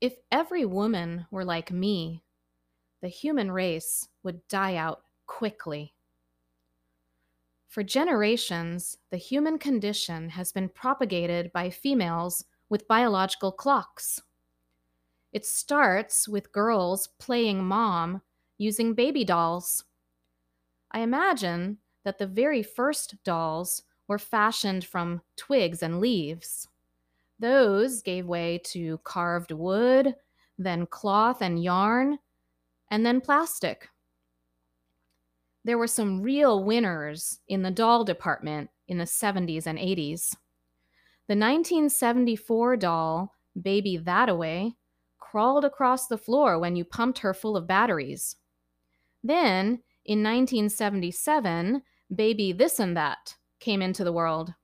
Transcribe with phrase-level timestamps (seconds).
[0.00, 2.22] If every woman were like me,
[3.02, 5.94] the human race would die out quickly.
[7.68, 14.22] For generations, the human condition has been propagated by females with biological clocks.
[15.32, 18.22] It starts with girls playing mom
[18.58, 19.84] using baby dolls.
[20.90, 26.68] I imagine that the very first dolls were fashioned from twigs and leaves.
[27.40, 30.14] Those gave way to carved wood,
[30.58, 32.18] then cloth and yarn,
[32.90, 33.88] and then plastic.
[35.64, 40.34] There were some real winners in the doll department in the 70s and 80s.
[41.28, 44.74] The 1974 doll, Baby Thataway,
[45.18, 48.36] crawled across the floor when you pumped her full of batteries.
[49.24, 51.82] Then, in 1977,
[52.14, 54.54] Baby This and That came into the world.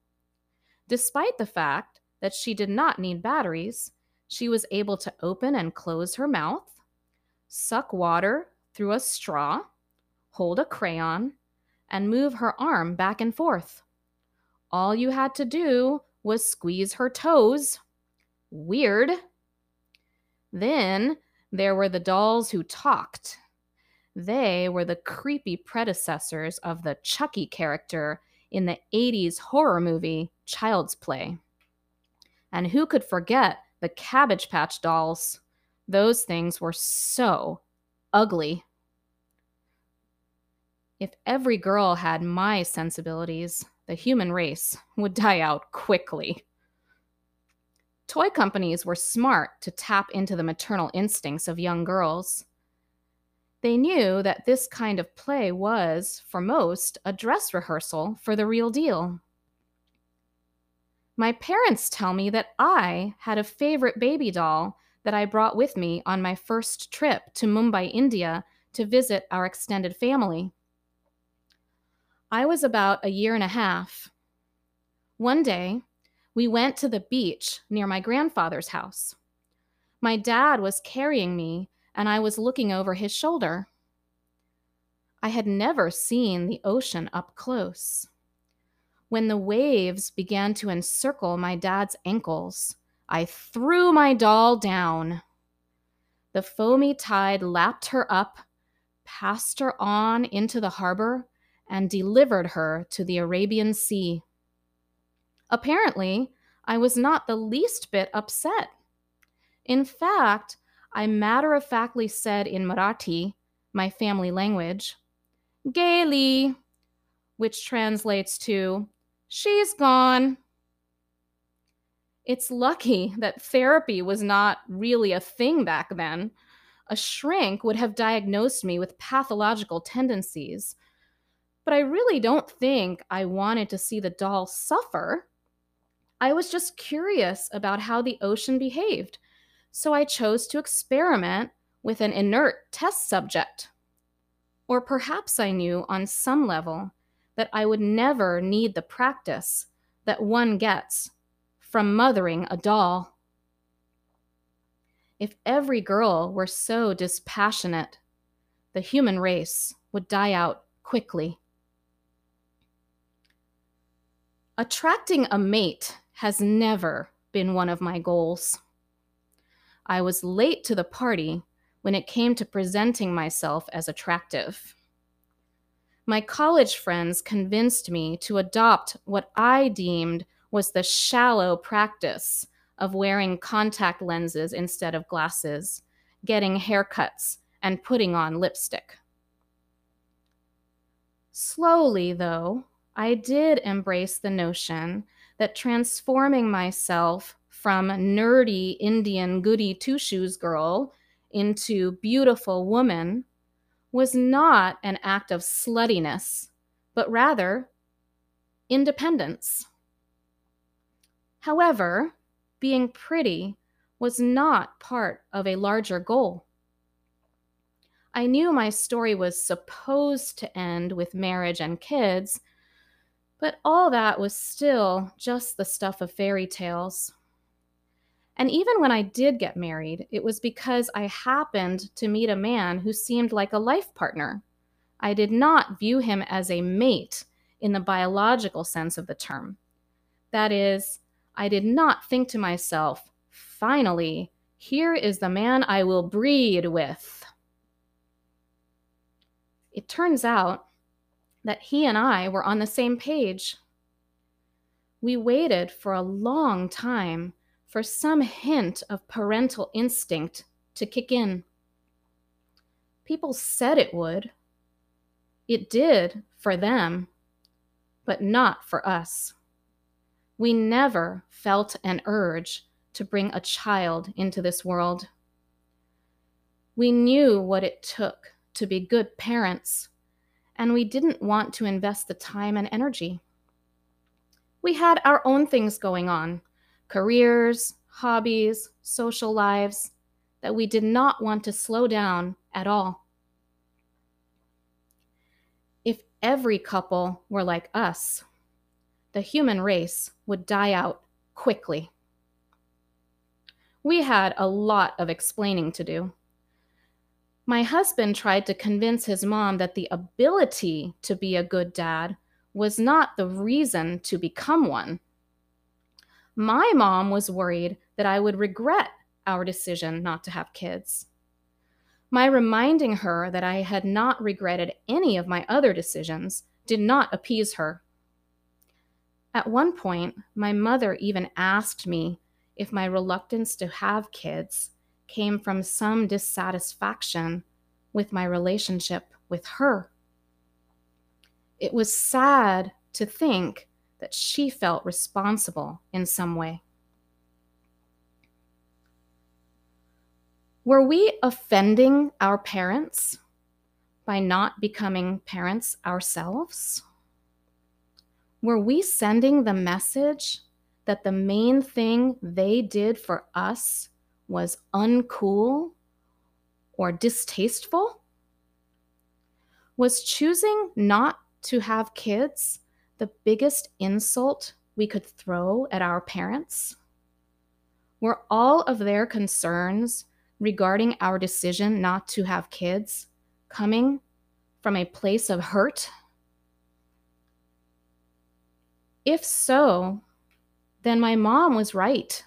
[0.88, 3.92] Despite the fact that she did not need batteries,
[4.28, 6.80] she was able to open and close her mouth,
[7.48, 9.60] suck water through a straw,
[10.30, 11.32] hold a crayon,
[11.90, 13.82] and move her arm back and forth.
[14.70, 17.78] All you had to do was squeeze her toes.
[18.50, 19.10] Weird.
[20.52, 21.16] Then
[21.52, 23.38] there were the dolls who talked.
[24.16, 28.20] They were the creepy predecessors of the Chucky character
[28.50, 31.38] in the 80s horror movie Child's Play.
[32.52, 35.40] And who could forget the Cabbage Patch dolls?
[35.88, 37.60] Those things were so
[38.12, 38.64] ugly.
[40.98, 46.44] If every girl had my sensibilities, the human race would die out quickly.
[48.08, 52.44] Toy companies were smart to tap into the maternal instincts of young girls.
[53.62, 58.46] They knew that this kind of play was, for most, a dress rehearsal for the
[58.46, 59.20] real deal.
[61.16, 65.76] My parents tell me that I had a favorite baby doll that I brought with
[65.76, 70.52] me on my first trip to Mumbai, India to visit our extended family.
[72.30, 74.10] I was about a year and a half.
[75.16, 75.80] One day,
[76.34, 79.14] we went to the beach near my grandfather's house.
[80.02, 83.68] My dad was carrying me, and I was looking over his shoulder.
[85.22, 88.06] I had never seen the ocean up close.
[89.16, 92.76] When the waves began to encircle my dad's ankles,
[93.08, 95.22] I threw my doll down.
[96.34, 98.36] The foamy tide lapped her up,
[99.06, 101.26] passed her on into the harbor,
[101.66, 104.20] and delivered her to the Arabian Sea.
[105.48, 106.30] Apparently,
[106.66, 108.68] I was not the least bit upset.
[109.64, 110.58] In fact,
[110.92, 113.32] I matter of factly said in Marathi,
[113.72, 114.94] my family language,
[115.72, 116.54] Gaily,
[117.38, 118.86] which translates to,
[119.28, 120.38] She's gone.
[122.24, 126.32] It's lucky that therapy was not really a thing back then.
[126.88, 130.76] A shrink would have diagnosed me with pathological tendencies.
[131.64, 135.28] But I really don't think I wanted to see the doll suffer.
[136.20, 139.18] I was just curious about how the ocean behaved,
[139.70, 141.50] so I chose to experiment
[141.82, 143.68] with an inert test subject.
[144.68, 146.92] Or perhaps I knew on some level
[147.36, 149.66] that I would never need the practice
[150.04, 151.10] that one gets
[151.58, 153.16] from mothering a doll.
[155.18, 157.98] If every girl were so dispassionate,
[158.72, 161.38] the human race would die out quickly.
[164.58, 168.58] Attracting a mate has never been one of my goals.
[169.86, 171.42] I was late to the party
[171.82, 174.75] when it came to presenting myself as attractive.
[176.08, 182.46] My college friends convinced me to adopt what I deemed was the shallow practice
[182.78, 185.82] of wearing contact lenses instead of glasses,
[186.24, 188.98] getting haircuts, and putting on lipstick.
[191.32, 192.64] Slowly, though,
[192.94, 195.04] I did embrace the notion
[195.38, 200.94] that transforming myself from nerdy Indian goody two shoes girl
[201.32, 203.24] into beautiful woman
[203.96, 206.48] was not an act of sluttiness,
[206.94, 207.70] but rather
[208.68, 209.64] independence.
[211.40, 212.12] However,
[212.60, 213.56] being pretty
[213.98, 216.44] was not part of a larger goal.
[218.12, 222.38] I knew my story was supposed to end with marriage and kids,
[223.40, 227.14] but all that was still just the stuff of fairy tales.
[228.38, 232.36] And even when I did get married, it was because I happened to meet a
[232.36, 234.42] man who seemed like a life partner.
[235.00, 237.24] I did not view him as a mate
[237.60, 239.56] in the biological sense of the term.
[240.32, 241.00] That is,
[241.34, 247.24] I did not think to myself, finally, Here is the man I will breed with.
[249.72, 250.66] It turns out
[251.44, 253.56] that he and I were on the same page.
[255.00, 257.34] We waited for a long time
[257.76, 260.44] for some hint of parental instinct
[260.74, 261.44] to kick in.
[263.04, 264.30] People said it would.
[265.46, 267.06] It did for them,
[268.06, 269.34] but not for us.
[270.38, 275.08] We never felt an urge to bring a child into this world.
[276.76, 279.90] We knew what it took to be good parents,
[280.56, 283.20] and we didn't want to invest the time and energy.
[284.62, 286.40] We had our own things going on
[286.88, 289.92] careers, hobbies, social lives
[290.42, 293.06] that we did not want to slow down at all.
[295.84, 298.22] If every couple were like us,
[299.12, 301.02] the human race would die out
[301.34, 301.90] quickly.
[303.82, 306.12] We had a lot of explaining to do.
[307.46, 312.16] My husband tried to convince his mom that the ability to be a good dad
[312.52, 314.98] was not the reason to become one.
[316.36, 318.90] My mom was worried that I would regret
[319.26, 321.06] our decision not to have kids.
[322.10, 327.12] My reminding her that I had not regretted any of my other decisions did not
[327.12, 327.82] appease her.
[329.34, 332.20] At one point, my mother even asked me
[332.54, 334.70] if my reluctance to have kids
[335.08, 337.44] came from some dissatisfaction
[337.92, 339.90] with my relationship with her.
[341.58, 346.62] It was sad to think that she felt responsible in some way.
[350.64, 353.18] Were we offending our parents
[354.04, 356.82] by not becoming parents ourselves?
[358.42, 360.40] Were we sending the message
[360.84, 363.90] that the main thing they did for us
[364.28, 365.70] was uncool
[366.72, 368.02] or distasteful?
[369.76, 372.60] Was choosing not to have kids
[372.98, 376.76] the biggest insult we could throw at our parents?
[378.00, 380.06] Were all of their concerns
[380.38, 383.06] regarding our decision not to have kids
[383.48, 384.00] coming
[384.62, 385.88] from a place of hurt?
[389.04, 390.02] If so,
[390.82, 392.22] then my mom was right.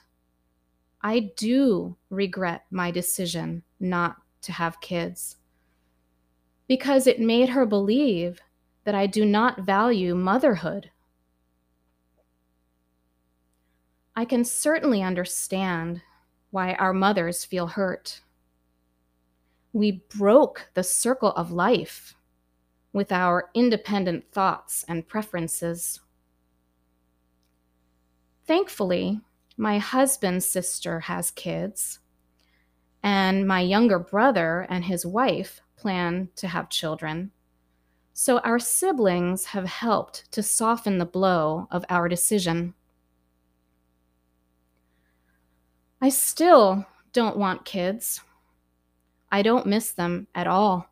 [1.02, 5.38] I do regret my decision not to have kids
[6.68, 8.42] because it made her believe
[8.84, 10.92] that I do not value motherhood.
[14.16, 16.02] I can certainly understand
[16.52, 18.22] why our mothers feel hurt.
[19.72, 22.16] We broke the circle of life
[22.92, 26.02] with our independent thoughts and preferences.
[28.46, 29.22] Thankfully,
[29.58, 32.00] my husband's sister has kids,
[33.04, 37.32] and my younger brother and his wife plan to have children.
[38.22, 42.74] So our siblings have helped to soften the blow of our decision.
[46.02, 48.20] I still don't want kids.
[49.32, 50.90] I don't miss them at all.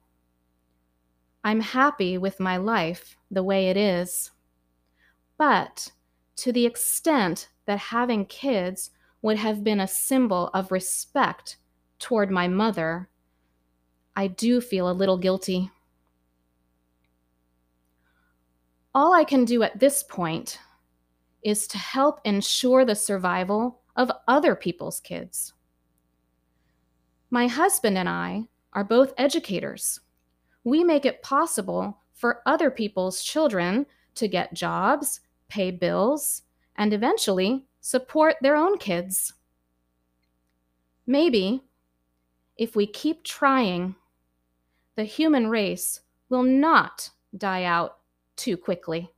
[1.44, 4.32] I'm happy with my life the way it is.
[5.38, 5.92] But
[6.38, 8.92] to the extent that having kids
[9.22, 11.58] would have been a symbol of respect
[12.00, 13.10] toward my mother,
[14.16, 15.72] I do feel a little guilty.
[18.98, 20.58] All I can do at this point
[21.44, 25.54] is to help ensure the survival of other people's kids.
[27.30, 30.00] My husband and I are both educators.
[30.64, 33.86] We make it possible for other people's children
[34.16, 36.42] to get jobs pay bills,
[36.76, 39.32] and eventually support their own kids.
[41.06, 41.62] Maybe,
[42.58, 43.94] if we keep trying,
[44.96, 47.98] the human race will not die out
[48.38, 49.12] too quickly.